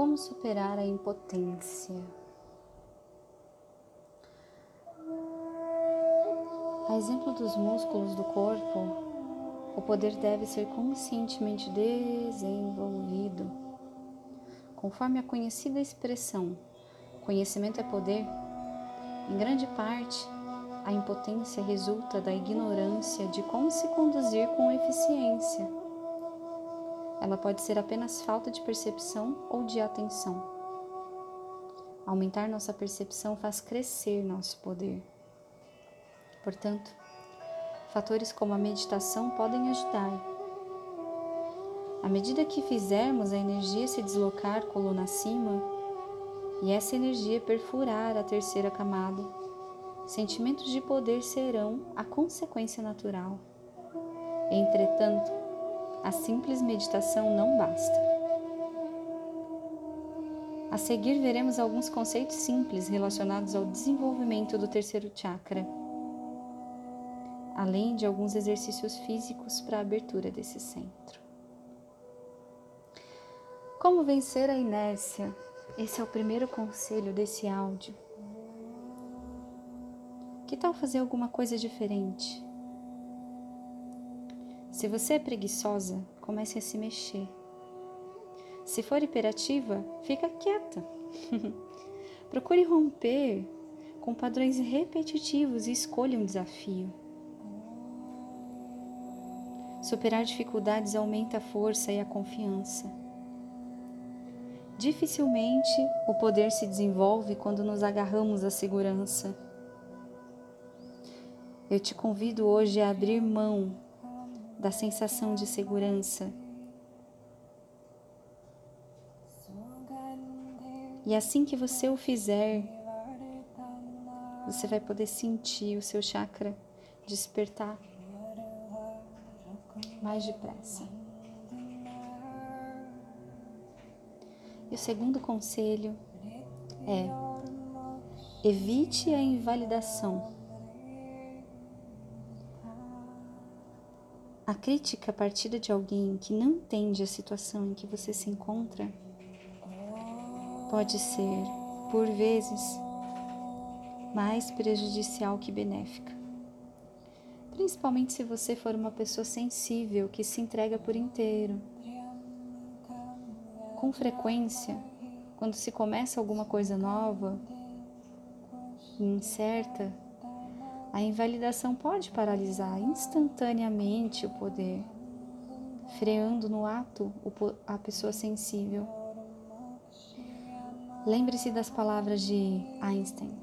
Como 0.00 0.16
superar 0.16 0.78
a 0.78 0.86
impotência? 0.86 1.94
A 6.88 6.96
exemplo 6.96 7.34
dos 7.34 7.54
músculos 7.54 8.14
do 8.14 8.24
corpo, 8.24 8.78
o 9.76 9.82
poder 9.82 10.16
deve 10.16 10.46
ser 10.46 10.64
conscientemente 10.68 11.68
desenvolvido. 11.68 13.44
Conforme 14.74 15.18
a 15.18 15.22
conhecida 15.22 15.78
expressão, 15.78 16.56
conhecimento 17.20 17.78
é 17.78 17.82
poder, 17.82 18.24
em 19.28 19.36
grande 19.36 19.66
parte, 19.76 20.26
a 20.82 20.92
impotência 20.92 21.62
resulta 21.62 22.22
da 22.22 22.32
ignorância 22.32 23.26
de 23.26 23.42
como 23.42 23.70
se 23.70 23.86
conduzir 23.88 24.48
com 24.56 24.72
eficiência. 24.72 25.79
Ela 27.20 27.36
pode 27.36 27.60
ser 27.60 27.78
apenas 27.78 28.22
falta 28.22 28.50
de 28.50 28.60
percepção 28.62 29.36
ou 29.50 29.64
de 29.64 29.80
atenção. 29.80 30.42
Aumentar 32.06 32.48
nossa 32.48 32.72
percepção 32.72 33.36
faz 33.36 33.60
crescer 33.60 34.24
nosso 34.24 34.58
poder. 34.60 35.02
Portanto, 36.42 36.90
fatores 37.92 38.32
como 38.32 38.54
a 38.54 38.58
meditação 38.58 39.30
podem 39.30 39.68
ajudar. 39.70 40.10
À 42.02 42.08
medida 42.08 42.44
que 42.44 42.62
fizermos 42.62 43.32
a 43.32 43.36
energia 43.36 43.86
se 43.86 44.00
deslocar 44.00 44.64
coluna 44.66 45.02
acima 45.02 45.62
e 46.62 46.72
essa 46.72 46.96
energia 46.96 47.40
perfurar 47.40 48.16
a 48.16 48.24
terceira 48.24 48.70
camada, 48.70 49.22
sentimentos 50.06 50.70
de 50.70 50.80
poder 50.80 51.22
serão 51.22 51.80
a 51.94 52.02
consequência 52.02 52.82
natural. 52.82 53.38
Entretanto, 54.50 55.39
a 56.02 56.12
simples 56.12 56.62
meditação 56.62 57.36
não 57.36 57.58
basta. 57.58 58.10
A 60.70 60.78
seguir, 60.78 61.20
veremos 61.20 61.58
alguns 61.58 61.88
conceitos 61.88 62.36
simples 62.36 62.88
relacionados 62.88 63.54
ao 63.54 63.64
desenvolvimento 63.64 64.56
do 64.56 64.68
terceiro 64.68 65.10
chakra 65.14 65.66
além 67.60 67.94
de 67.94 68.06
alguns 68.06 68.34
exercícios 68.34 68.96
físicos 69.00 69.60
para 69.60 69.76
a 69.76 69.80
abertura 69.80 70.30
desse 70.30 70.58
centro. 70.58 71.20
Como 73.78 74.02
vencer 74.02 74.48
a 74.48 74.56
inércia? 74.56 75.34
Esse 75.76 76.00
é 76.00 76.04
o 76.04 76.06
primeiro 76.06 76.48
conselho 76.48 77.12
desse 77.12 77.46
áudio. 77.46 77.94
Que 80.46 80.56
tal 80.56 80.72
fazer 80.72 81.00
alguma 81.00 81.28
coisa 81.28 81.58
diferente? 81.58 82.42
Se 84.70 84.86
você 84.86 85.14
é 85.14 85.18
preguiçosa, 85.18 86.00
comece 86.20 86.58
a 86.58 86.62
se 86.62 86.78
mexer. 86.78 87.28
Se 88.64 88.82
for 88.82 89.02
hiperativa, 89.02 89.84
fica 90.02 90.28
quieta. 90.28 90.84
Procure 92.30 92.62
romper 92.62 93.44
com 94.00 94.14
padrões 94.14 94.58
repetitivos 94.58 95.66
e 95.66 95.72
escolha 95.72 96.18
um 96.18 96.24
desafio. 96.24 96.92
Superar 99.82 100.24
dificuldades 100.24 100.94
aumenta 100.94 101.38
a 101.38 101.40
força 101.40 101.90
e 101.90 101.98
a 101.98 102.04
confiança. 102.04 102.90
Dificilmente 104.78 105.68
o 106.06 106.14
poder 106.14 106.50
se 106.50 106.66
desenvolve 106.66 107.34
quando 107.34 107.64
nos 107.64 107.82
agarramos 107.82 108.44
à 108.44 108.50
segurança. 108.50 109.36
Eu 111.68 111.80
te 111.80 111.94
convido 111.94 112.46
hoje 112.46 112.80
a 112.80 112.90
abrir 112.90 113.20
mão 113.20 113.76
da 114.60 114.70
sensação 114.70 115.34
de 115.34 115.46
segurança. 115.46 116.30
E 121.06 121.14
assim 121.14 121.44
que 121.44 121.56
você 121.56 121.88
o 121.88 121.96
fizer, 121.96 122.62
você 124.46 124.66
vai 124.66 124.78
poder 124.78 125.06
sentir 125.06 125.76
o 125.76 125.82
seu 125.82 126.02
chakra 126.02 126.54
despertar 127.06 127.76
mais 130.02 130.24
depressa. 130.24 130.86
E 134.70 134.74
o 134.74 134.78
segundo 134.78 135.18
conselho 135.18 135.96
é: 136.86 137.08
evite 138.46 139.12
a 139.14 139.20
invalidação. 139.20 140.39
A 144.50 144.54
crítica 144.54 145.12
partida 145.12 145.60
de 145.60 145.70
alguém 145.70 146.18
que 146.20 146.32
não 146.32 146.54
entende 146.56 147.04
a 147.04 147.06
situação 147.06 147.70
em 147.70 147.74
que 147.74 147.86
você 147.86 148.12
se 148.12 148.28
encontra 148.28 148.92
pode 150.68 150.98
ser, 150.98 151.44
por 151.92 152.08
vezes, 152.08 152.60
mais 154.12 154.50
prejudicial 154.50 155.38
que 155.38 155.52
benéfica 155.52 156.20
principalmente 157.60 158.14
se 158.14 158.24
você 158.24 158.56
for 158.56 158.74
uma 158.74 158.90
pessoa 158.90 159.22
sensível 159.22 160.08
que 160.08 160.24
se 160.24 160.40
entrega 160.40 160.78
por 160.78 160.96
inteiro. 160.96 161.60
Com 163.76 163.92
frequência, 163.92 164.82
quando 165.36 165.52
se 165.52 165.70
começa 165.70 166.18
alguma 166.18 166.46
coisa 166.46 166.78
nova 166.78 167.38
e 168.98 169.04
incerta, 169.04 169.92
a 170.92 171.00
invalidação 171.00 171.74
pode 171.74 172.10
paralisar 172.10 172.80
instantaneamente 172.80 174.26
o 174.26 174.30
poder, 174.30 174.84
freando 175.98 176.48
no 176.48 176.66
ato 176.66 177.12
a 177.66 177.78
pessoa 177.78 178.12
sensível. 178.12 178.86
Lembre-se 181.06 181.50
das 181.50 181.70
palavras 181.70 182.20
de 182.20 182.60
Einstein. 182.80 183.38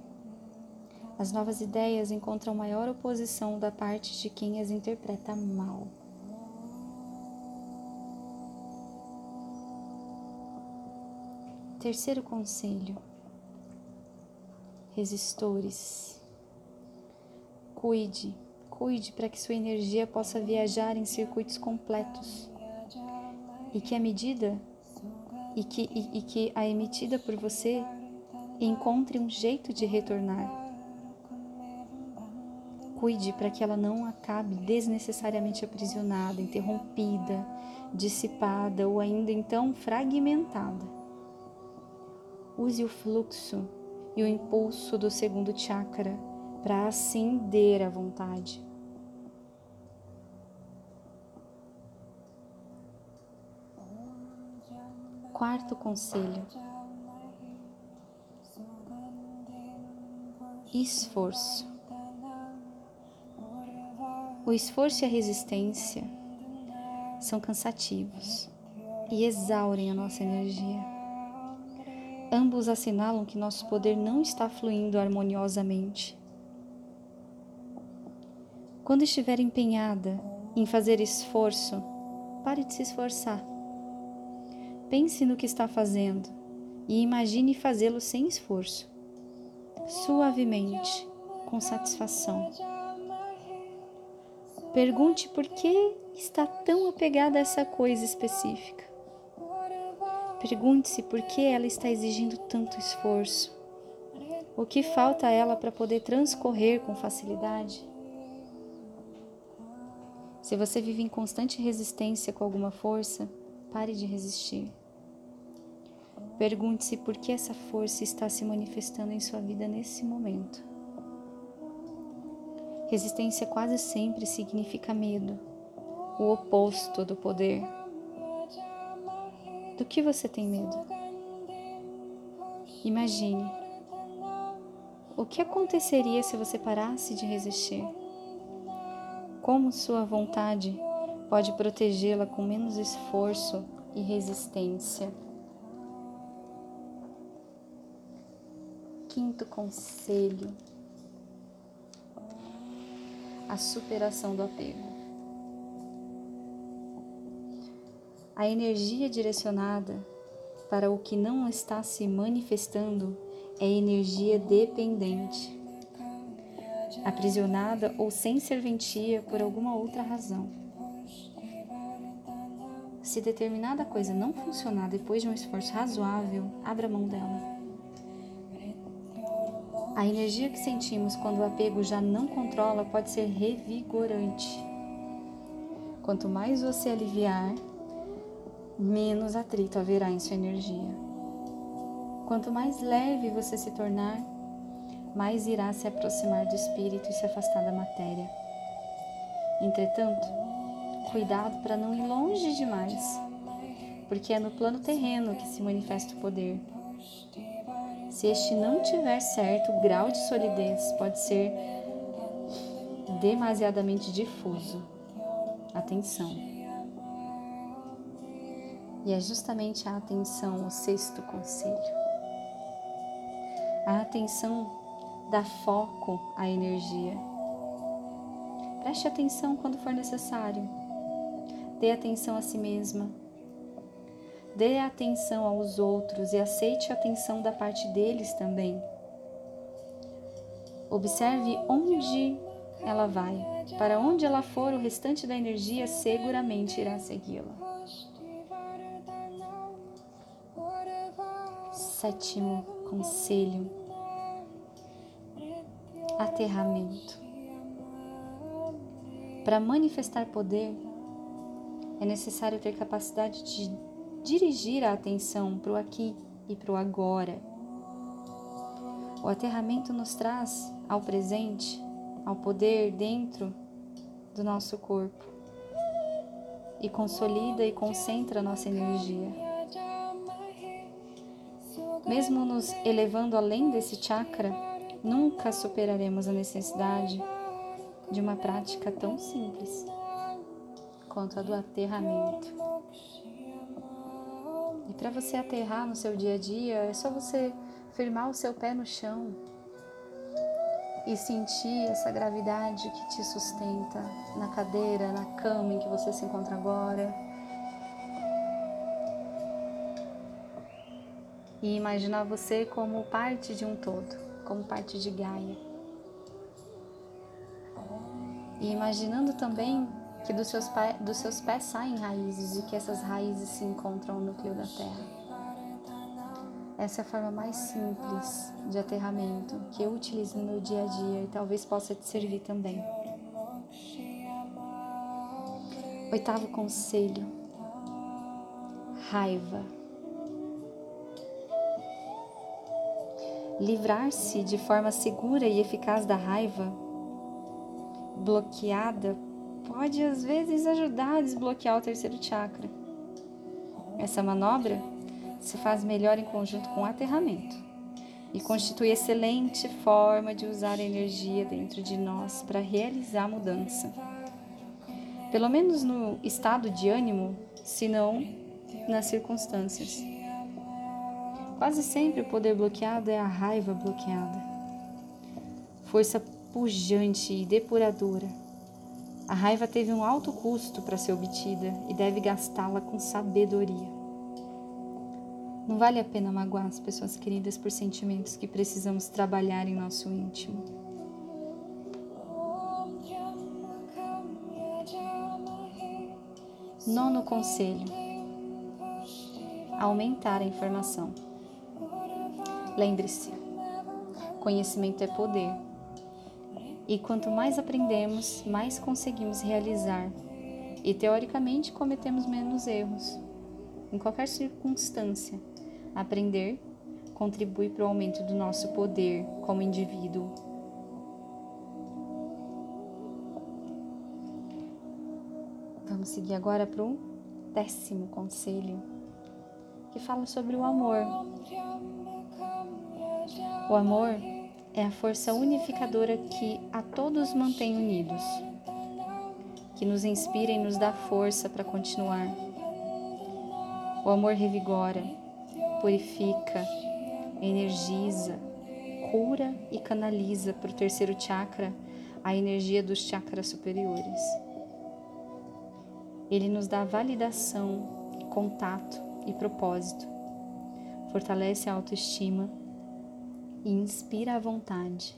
As 1.17 1.31
novas 1.31 1.61
ideias 1.61 2.11
encontram 2.11 2.53
maior 2.53 2.87
oposição 2.87 3.57
da 3.57 3.71
parte 3.71 4.21
de 4.21 4.29
quem 4.29 4.61
as 4.61 4.69
interpreta 4.69 5.35
mal. 5.35 5.87
Terceiro 11.79 12.21
conselho: 12.21 12.97
resistores. 14.95 16.16
Cuide, 17.79 18.35
cuide 18.71 19.11
para 19.11 19.29
que 19.29 19.39
sua 19.39 19.53
energia 19.53 20.07
possa 20.07 20.39
viajar 20.39 20.97
em 20.97 21.05
circuitos 21.05 21.59
completos 21.59 22.49
e 23.71 23.79
que 23.79 23.93
a 23.93 23.99
medida 23.99 24.59
e 25.55 25.63
que, 25.63 25.87
e, 25.93 26.17
e 26.17 26.21
que 26.23 26.51
a 26.55 26.67
emitida 26.67 27.19
por 27.19 27.35
você 27.35 27.85
encontre 28.59 29.19
um 29.19 29.29
jeito 29.29 29.71
de 29.71 29.85
retornar. 29.85 30.49
Cuide 32.99 33.31
para 33.33 33.51
que 33.51 33.63
ela 33.63 33.77
não 33.77 34.05
acabe 34.05 34.55
desnecessariamente 34.55 35.63
aprisionada, 35.63 36.41
interrompida, 36.41 37.45
dissipada 37.93 38.89
ou 38.89 38.99
ainda 38.99 39.31
então 39.31 39.71
fragmentada. 39.75 40.83
Use 42.57 42.83
o 42.83 42.89
fluxo 42.89 43.69
e 44.15 44.23
o 44.23 44.27
impulso 44.27 44.97
do 44.97 45.11
segundo 45.11 45.55
chakra 45.55 46.17
para 46.63 46.87
acender 46.87 47.81
a 47.81 47.89
vontade. 47.89 48.65
Quarto 55.33 55.75
conselho: 55.75 56.45
esforço. 60.73 61.67
O 64.45 64.53
esforço 64.53 65.03
e 65.03 65.05
a 65.05 65.09
resistência 65.09 66.03
são 67.19 67.39
cansativos 67.39 68.49
e 69.11 69.25
exaurem 69.25 69.91
a 69.91 69.93
nossa 69.93 70.23
energia. 70.23 70.79
Ambos 72.31 72.67
assinalam 72.67 73.25
que 73.25 73.37
nosso 73.37 73.67
poder 73.67 73.95
não 73.95 74.21
está 74.21 74.49
fluindo 74.49 74.97
harmoniosamente. 74.97 76.17
Quando 78.87 79.03
estiver 79.03 79.37
empenhada 79.41 80.17
em 80.55 80.65
fazer 80.65 81.01
esforço, 81.01 81.83
pare 82.41 82.63
de 82.63 82.73
se 82.73 82.83
esforçar. 82.83 83.43
Pense 84.89 85.25
no 85.25 85.35
que 85.35 85.45
está 85.45 85.67
fazendo 85.67 86.29
e 86.87 87.01
imagine 87.01 87.53
fazê-lo 87.53 87.99
sem 87.99 88.29
esforço, 88.29 88.89
suavemente, 89.85 91.05
com 91.47 91.59
satisfação. 91.59 92.49
Pergunte 94.73 95.27
por 95.27 95.45
que 95.45 95.97
está 96.15 96.47
tão 96.47 96.87
apegada 96.87 97.37
a 97.37 97.41
essa 97.41 97.65
coisa 97.65 98.05
específica. 98.05 98.85
Pergunte-se 100.39 101.03
por 101.03 101.21
que 101.23 101.43
ela 101.43 101.67
está 101.67 101.89
exigindo 101.89 102.37
tanto 102.37 102.79
esforço. 102.79 103.53
O 104.55 104.65
que 104.65 104.81
falta 104.81 105.27
a 105.27 105.31
ela 105.31 105.57
para 105.57 105.73
poder 105.73 105.99
transcorrer 105.99 106.79
com 106.79 106.95
facilidade? 106.95 107.96
Se 110.47 110.55
você 110.55 110.79
vive 110.79 111.03
em 111.03 111.09
constante 111.09 111.61
resistência 111.61 112.31
com 112.31 112.41
alguma 112.41 112.71
força, 112.71 113.29
pare 113.69 113.93
de 113.93 114.05
resistir. 114.05 114.71
Pergunte-se 116.37 116.95
por 116.95 117.17
que 117.17 117.33
essa 117.33 117.53
força 117.53 118.01
está 118.01 118.29
se 118.29 118.45
manifestando 118.45 119.11
em 119.11 119.19
sua 119.19 119.41
vida 119.41 119.67
nesse 119.67 120.05
momento. 120.05 120.63
Resistência 122.89 123.45
quase 123.45 123.77
sempre 123.77 124.25
significa 124.25 124.93
medo, 124.93 125.37
o 126.17 126.31
oposto 126.31 127.03
do 127.03 127.17
poder. 127.17 127.61
Do 129.77 129.83
que 129.83 130.01
você 130.01 130.29
tem 130.29 130.47
medo? 130.47 130.77
Imagine. 132.85 133.51
O 135.17 135.25
que 135.25 135.41
aconteceria 135.41 136.23
se 136.23 136.37
você 136.37 136.57
parasse 136.57 137.13
de 137.15 137.25
resistir? 137.25 137.85
Como 139.47 139.71
sua 139.71 140.03
vontade 140.03 140.77
pode 141.29 141.53
protegê-la 141.53 142.25
com 142.25 142.41
menos 142.41 142.75
esforço 142.75 143.63
e 143.95 144.01
resistência? 144.01 145.09
Quinto 149.07 149.45
conselho: 149.45 150.49
a 153.47 153.55
superação 153.55 154.35
do 154.35 154.43
apego. 154.43 154.83
A 158.35 158.49
energia 158.49 159.09
direcionada 159.09 159.95
para 160.69 160.91
o 160.91 160.97
que 160.97 161.15
não 161.15 161.47
está 161.47 161.81
se 161.83 162.05
manifestando 162.05 163.15
é 163.61 163.65
energia 163.65 164.37
dependente, 164.37 165.56
aprisionada 167.03 167.93
ou 167.97 168.11
sem 168.11 168.39
serventia 168.39 169.21
por 169.21 169.41
alguma 169.41 169.75
outra 169.75 170.01
razão. 170.01 170.49
Se 173.01 173.21
determinada 173.21 173.85
coisa 173.85 174.13
não 174.13 174.33
funcionar 174.33 174.89
depois 174.89 175.21
de 175.21 175.29
um 175.29 175.33
esforço 175.33 175.73
razoável, 175.73 176.51
abra 176.63 176.89
mão 176.89 177.07
dela. 177.07 177.57
A 179.95 180.05
energia 180.05 180.49
que 180.49 180.59
sentimos 180.59 181.15
quando 181.15 181.39
o 181.39 181.45
apego 181.45 181.81
já 181.81 181.99
não 181.99 182.27
controla 182.27 182.85
pode 182.85 183.09
ser 183.09 183.25
revigorante. 183.25 184.63
Quanto 186.03 186.29
mais 186.29 186.61
você 186.61 186.89
aliviar, 186.89 187.55
menos 188.77 189.35
atrito 189.35 189.79
haverá 189.79 190.11
em 190.11 190.19
sua 190.19 190.35
energia. 190.35 190.95
Quanto 192.27 192.51
mais 192.51 192.81
leve 192.81 193.29
você 193.29 193.57
se 193.57 193.71
tornar, 193.71 194.21
mais 195.15 195.47
irá 195.47 195.71
se 195.73 195.87
aproximar 195.87 196.45
do 196.45 196.55
espírito 196.55 197.09
e 197.09 197.13
se 197.13 197.25
afastar 197.25 197.63
da 197.63 197.71
matéria. 197.71 198.29
Entretanto, 199.61 200.27
cuidado 201.11 201.61
para 201.63 201.75
não 201.75 201.93
ir 201.93 202.05
longe 202.05 202.55
demais, 202.55 203.19
porque 204.07 204.33
é 204.33 204.39
no 204.39 204.51
plano 204.51 204.79
terreno 204.79 205.35
que 205.35 205.47
se 205.47 205.61
manifesta 205.61 206.13
o 206.13 206.17
poder. 206.17 206.59
Se 208.09 208.27
este 208.27 208.55
não 208.55 208.81
tiver 208.81 209.19
certo, 209.19 209.71
grau 209.81 210.09
de 210.11 210.17
solidez 210.27 210.91
pode 210.93 211.19
ser 211.19 211.53
demasiadamente 213.21 214.11
difuso. 214.11 214.83
Atenção. 215.73 216.57
E 219.05 219.13
é 219.13 219.19
justamente 219.19 219.87
a 219.87 219.97
atenção 219.97 220.65
o 220.65 220.69
sexto 220.69 221.21
conselho. 221.21 221.77
A 223.85 224.01
atenção 224.01 224.69
dá 225.29 225.43
foco 225.43 226.19
à 226.35 226.47
energia. 226.47 227.17
Preste 228.81 229.07
atenção 229.07 229.55
quando 229.55 229.77
for 229.77 229.93
necessário. 229.93 230.67
Dê 231.79 231.91
atenção 231.91 232.37
a 232.37 232.41
si 232.41 232.57
mesma. 232.57 233.09
Dê 234.55 234.79
atenção 234.79 235.45
aos 235.45 235.77
outros 235.77 236.33
e 236.33 236.39
aceite 236.39 236.91
a 236.91 236.95
atenção 236.95 237.41
da 237.41 237.51
parte 237.51 237.87
deles 237.89 238.33
também. 238.33 238.81
Observe 240.89 241.59
onde 241.67 242.37
ela 242.81 243.07
vai. 243.07 243.45
Para 243.77 243.99
onde 243.99 244.25
ela 244.25 244.41
for, 244.41 244.73
o 244.73 244.79
restante 244.79 245.27
da 245.27 245.35
energia 245.35 245.85
seguramente 245.85 246.79
irá 246.79 246.97
segui-la. 246.97 247.53
Sétimo 251.71 252.65
conselho: 252.89 253.69
aterramento. 256.17 257.19
Para 259.43 259.59
manifestar 259.59 260.25
poder, 260.25 260.75
é 261.99 262.05
necessário 262.05 262.59
ter 262.59 262.75
capacidade 262.75 263.43
de 263.43 263.71
dirigir 264.23 264.83
a 264.83 264.93
atenção 264.93 265.57
para 265.57 265.71
o 265.71 265.75
aqui 265.75 266.15
e 266.49 266.55
para 266.55 266.71
o 266.71 266.75
agora. 266.75 267.41
O 269.23 269.27
aterramento 269.27 269.93
nos 269.93 270.15
traz 270.15 270.73
ao 270.87 271.01
presente, 271.01 271.81
ao 272.25 272.35
poder 272.35 272.91
dentro 272.91 273.53
do 274.35 274.43
nosso 274.43 274.77
corpo 274.77 275.25
e 276.81 276.89
consolida 276.89 277.65
e 277.65 277.71
concentra 277.71 278.39
a 278.41 278.43
nossa 278.43 278.69
energia. 278.69 279.33
Mesmo 282.05 282.45
nos 282.45 282.71
elevando 282.85 283.35
além 283.35 283.71
desse 283.71 284.01
chakra, 284.01 284.66
nunca 285.03 285.51
superaremos 285.51 286.27
a 286.27 286.31
necessidade 286.31 287.21
de 288.11 288.21
uma 288.21 288.35
prática 288.35 288.91
tão 288.91 289.17
simples 289.17 289.85
quanto 291.09 291.39
a 291.39 291.41
do 291.41 291.53
aterramento. 291.53 292.47
E 294.89 294.93
para 294.93 295.09
você 295.09 295.37
aterrar 295.37 295.85
no 295.85 295.95
seu 295.95 296.15
dia 296.15 296.35
a 296.35 296.37
dia, 296.37 296.75
é 296.75 296.93
só 296.93 297.09
você 297.09 297.53
firmar 297.93 298.29
o 298.29 298.33
seu 298.33 298.53
pé 298.53 298.73
no 298.73 298.85
chão 298.85 299.35
e 301.05 301.15
sentir 301.15 301.87
essa 301.89 302.11
gravidade 302.11 302.89
que 302.89 303.07
te 303.15 303.23
sustenta 303.23 304.03
na 304.35 304.49
cadeira, 304.49 305.11
na 305.11 305.25
cama 305.37 305.73
em 305.73 305.79
que 305.79 305.87
você 305.87 306.11
se 306.11 306.25
encontra 306.25 306.55
agora 306.55 307.13
e 311.61 311.75
imaginar 311.75 312.23
você 312.23 312.65
como 312.65 313.03
parte 313.05 313.55
de 313.55 313.65
um 313.65 313.75
todo, 313.75 314.15
como 314.47 314.63
parte 314.63 314.97
de 314.97 315.11
Gaia. 315.11 315.57
E 318.61 318.71
imaginando 318.71 319.33
também 319.33 319.87
que 320.25 320.33
dos 320.33 320.47
seus, 320.47 320.67
pés, 320.69 320.95
dos 321.01 321.17
seus 321.17 321.41
pés 321.41 321.63
saem 321.63 321.97
raízes 321.97 322.57
e 322.57 322.61
que 322.63 322.75
essas 322.75 323.01
raízes 323.03 323.49
se 323.49 323.65
encontram 323.65 324.19
no 324.19 324.27
núcleo 324.27 324.55
da 324.55 324.63
Terra. 324.65 325.17
Essa 326.77 327.01
é 327.01 327.03
a 327.03 327.05
forma 327.05 327.31
mais 327.31 327.55
simples 327.55 328.53
de 328.69 328.79
aterramento 328.79 329.59
que 329.71 329.83
eu 329.83 329.91
utilizo 329.91 330.37
no 330.37 330.45
meu 330.45 330.61
dia 330.61 330.83
a 330.83 330.87
dia 330.87 331.23
e 331.23 331.27
talvez 331.27 331.65
possa 331.65 331.93
te 331.93 332.05
servir 332.07 332.39
também. 332.39 332.83
Oitavo 336.11 336.47
conselho: 336.47 337.25
raiva. 339.09 339.76
Livrar-se 343.59 344.43
de 344.43 344.57
forma 344.57 344.91
segura 344.91 345.47
e 345.47 345.59
eficaz 345.59 346.05
da 346.05 346.15
raiva 346.15 346.71
bloqueada 348.17 349.15
pode 349.65 350.03
às 350.03 350.23
vezes 350.23 350.65
ajudar 350.65 351.17
a 351.17 351.21
desbloquear 351.21 351.77
o 351.77 351.81
terceiro 351.81 352.23
chakra. 352.23 352.69
Essa 353.97 354.23
manobra 354.23 354.81
se 355.39 355.57
faz 355.57 355.83
melhor 355.83 356.17
em 356.17 356.23
conjunto 356.23 356.69
com 356.69 356.81
o 356.81 356.85
aterramento 356.85 357.55
e 358.33 358.39
constitui 358.39 358.89
excelente 358.89 359.67
forma 359.83 360.33
de 360.33 360.45
usar 360.45 360.79
a 360.79 360.83
energia 360.83 361.45
dentro 361.45 361.81
de 361.81 361.97
nós 361.97 362.43
para 362.43 362.59
realizar 362.59 363.23
a 363.23 363.27
mudança. 363.27 363.93
Pelo 365.31 365.49
menos 365.49 365.83
no 365.83 366.19
estado 366.23 366.69
de 366.69 366.89
ânimo, 366.89 367.35
se 367.63 367.87
não 367.87 368.25
nas 368.87 369.05
circunstâncias. 369.07 370.16
Quase 371.57 371.81
sempre 371.81 372.21
o 372.21 372.25
poder 372.25 372.55
bloqueado 372.55 373.09
é 373.09 373.17
a 373.17 373.25
raiva 373.25 373.73
bloqueada. 373.73 374.43
Força 375.85 376.19
pujante 376.53 377.33
e 377.33 377.45
depuradora. 377.45 378.27
A 379.27 379.33
raiva 379.33 379.67
teve 379.67 379.91
um 379.91 380.03
alto 380.03 380.31
custo 380.31 380.83
para 380.83 380.97
ser 380.97 381.13
obtida 381.13 381.73
e 381.89 381.93
deve 381.95 382.19
gastá-la 382.19 382.79
com 382.79 382.99
sabedoria. 382.99 383.89
Não 385.67 385.77
vale 385.77 385.99
a 385.99 386.03
pena 386.03 386.31
magoar 386.31 386.67
as 386.67 386.79
pessoas 386.79 387.17
queridas 387.17 387.57
por 387.57 387.71
sentimentos 387.71 388.37
que 388.37 388.47
precisamos 388.47 389.09
trabalhar 389.09 389.67
em 389.67 389.75
nosso 389.75 390.09
íntimo. 390.09 390.63
Nono 396.85 397.23
conselho: 397.23 397.85
aumentar 399.77 400.41
a 400.41 400.45
informação. 400.45 401.26
Lembre-se, 402.77 403.33
conhecimento 404.39 405.03
é 405.03 405.07
poder. 405.07 405.51
E 406.87 406.97
quanto 406.99 407.29
mais 407.29 407.59
aprendemos, 407.59 408.43
mais 408.45 408.79
conseguimos 408.79 409.41
realizar. 409.41 410.09
E 410.83 410.93
teoricamente 410.93 411.73
cometemos 411.73 412.25
menos 412.25 412.67
erros. 412.67 413.19
Em 413.91 413.97
qualquer 413.97 414.27
circunstância, 414.27 415.37
Aprender 415.97 416.59
contribui 417.15 417.69
para 417.71 417.83
o 417.83 417.87
aumento 417.87 418.21
do 418.21 418.35
nosso 418.35 418.67
poder 418.73 419.25
como 419.41 419.63
indivíduo. 419.63 420.31
Vamos 425.87 426.09
seguir 426.09 426.35
agora 426.35 426.67
para 426.67 426.83
o 426.83 426.99
décimo 427.51 428.09
conselho, 428.09 428.79
que 429.91 429.97
fala 429.97 430.27
sobre 430.27 430.55
o 430.55 430.63
amor. 430.63 430.97
O 433.69 433.75
amor 433.75 434.15
é 434.73 434.85
a 434.85 434.91
força 434.91 435.33
unificadora 435.33 436.15
que 436.15 436.57
a 436.71 436.81
todos 436.81 437.33
mantém 437.33 437.75
unidos, 437.75 438.21
que 439.75 439.83
nos 439.83 440.05
inspira 440.05 440.53
e 440.53 440.57
nos 440.57 440.77
dá 440.77 440.93
força 440.93 441.49
para 441.49 441.65
continuar. 441.65 442.29
O 444.05 444.09
amor 444.09 444.35
revigora, 444.35 445.03
purifica, 445.81 446.65
energiza, 447.41 448.39
cura 449.11 449.53
e 449.69 449.79
canaliza 449.79 450.53
para 450.53 450.71
o 450.71 450.73
terceiro 450.73 451.19
chakra 451.19 451.73
a 452.23 452.33
energia 452.33 452.81
dos 452.81 452.99
chakras 452.99 453.47
superiores. 453.47 454.21
Ele 456.31 456.47
nos 456.47 456.69
dá 456.69 456.85
validação, 456.85 457.85
contato 458.29 458.97
e 459.25 459.33
propósito, 459.33 460.07
fortalece 461.11 461.69
a 461.69 461.73
autoestima 461.73 462.49
e 463.67 463.69
inspira 463.69 464.35
a 464.35 464.39
vontade. 464.39 465.13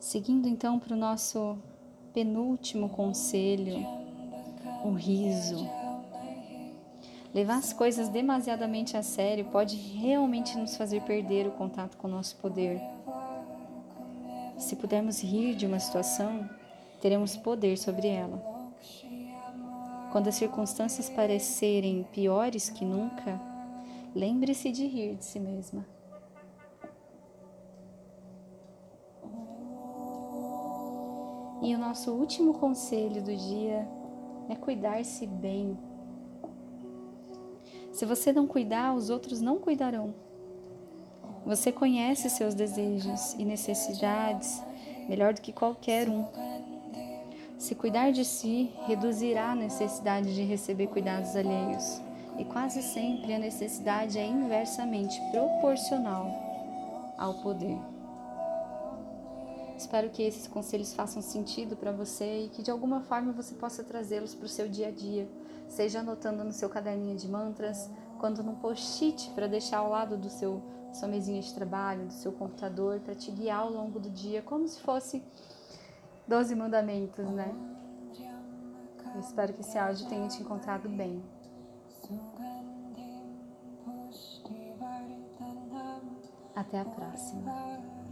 Seguindo 0.00 0.48
então 0.48 0.80
para 0.80 0.92
o 0.92 0.98
nosso 0.98 1.56
penúltimo 2.12 2.88
conselho, 2.88 3.86
o 4.84 4.90
riso. 4.90 5.70
Levar 7.32 7.58
as 7.58 7.72
coisas 7.72 8.08
demasiadamente 8.08 8.96
a 8.96 9.04
sério 9.04 9.44
pode 9.46 9.76
realmente 9.76 10.58
nos 10.58 10.76
fazer 10.76 11.00
perder 11.02 11.46
o 11.46 11.52
contato 11.52 11.96
com 11.96 12.08
o 12.08 12.10
nosso 12.10 12.34
poder. 12.36 12.80
Se 14.58 14.74
pudermos 14.74 15.22
rir 15.22 15.54
de 15.54 15.64
uma 15.64 15.78
situação, 15.78 16.48
teremos 17.00 17.36
poder 17.36 17.78
sobre 17.78 18.08
ela. 18.08 18.42
Quando 20.10 20.26
as 20.26 20.34
circunstâncias 20.34 21.08
parecerem 21.08 22.04
piores 22.12 22.68
que 22.68 22.84
nunca, 22.84 23.53
lembre-se 24.14 24.70
de 24.70 24.86
rir 24.86 25.16
de 25.16 25.24
si 25.24 25.40
mesma. 25.40 25.86
E 31.62 31.74
o 31.74 31.78
nosso 31.78 32.12
último 32.12 32.54
conselho 32.54 33.22
do 33.22 33.34
dia 33.34 33.88
é 34.48 34.54
cuidar-se 34.54 35.26
bem. 35.26 35.78
Se 37.90 38.04
você 38.04 38.32
não 38.32 38.46
cuidar, 38.46 38.94
os 38.94 39.08
outros 39.08 39.40
não 39.40 39.58
cuidarão. 39.58 40.14
Você 41.46 41.72
conhece 41.72 42.28
seus 42.28 42.54
desejos 42.54 43.34
e 43.34 43.44
necessidades 43.44 44.62
melhor 45.08 45.34
do 45.34 45.40
que 45.40 45.52
qualquer 45.52 46.08
um. 46.08 46.26
Se 47.58 47.74
cuidar 47.74 48.12
de 48.12 48.24
si, 48.24 48.70
reduzirá 48.86 49.52
a 49.52 49.56
necessidade 49.56 50.34
de 50.34 50.42
receber 50.42 50.88
cuidados 50.88 51.34
alheios, 51.36 52.00
e 52.38 52.44
quase 52.44 52.82
sempre 52.82 53.32
a 53.34 53.38
necessidade 53.38 54.18
é 54.18 54.26
inversamente 54.26 55.20
proporcional 55.30 56.26
ao 57.16 57.34
poder. 57.34 57.78
Espero 59.76 60.08
que 60.10 60.22
esses 60.22 60.46
conselhos 60.46 60.94
façam 60.94 61.20
sentido 61.20 61.76
para 61.76 61.92
você 61.92 62.44
e 62.44 62.48
que 62.48 62.62
de 62.62 62.70
alguma 62.70 63.00
forma 63.00 63.32
você 63.32 63.54
possa 63.54 63.82
trazê-los 63.82 64.34
para 64.34 64.46
o 64.46 64.48
seu 64.48 64.68
dia 64.68 64.88
a 64.88 64.90
dia, 64.90 65.28
seja 65.68 66.00
anotando 66.00 66.44
no 66.44 66.52
seu 66.52 66.68
caderninho 66.68 67.16
de 67.16 67.28
mantras, 67.28 67.90
quando 68.18 68.42
num 68.42 68.54
post-it 68.54 69.30
para 69.30 69.46
deixar 69.46 69.78
ao 69.78 69.90
lado 69.90 70.16
do 70.16 70.30
seu 70.30 70.62
sua 70.94 71.08
mesinha 71.08 71.42
de 71.42 71.52
trabalho, 71.52 72.06
do 72.06 72.12
seu 72.12 72.30
computador, 72.30 73.00
para 73.00 73.16
te 73.16 73.28
guiar 73.32 73.60
ao 73.60 73.70
longo 73.70 73.98
do 73.98 74.08
dia, 74.08 74.40
como 74.42 74.66
se 74.68 74.80
fosse 74.80 75.20
Doze 76.26 76.54
Mandamentos, 76.54 77.28
né? 77.30 77.52
Eu 79.12 79.20
espero 79.20 79.52
que 79.52 79.60
esse 79.60 79.76
áudio 79.76 80.08
tenha 80.08 80.26
te 80.28 80.40
encontrado 80.40 80.88
bem. 80.88 81.22
Até 86.54 86.80
a 86.80 86.84
próxima. 86.84 88.03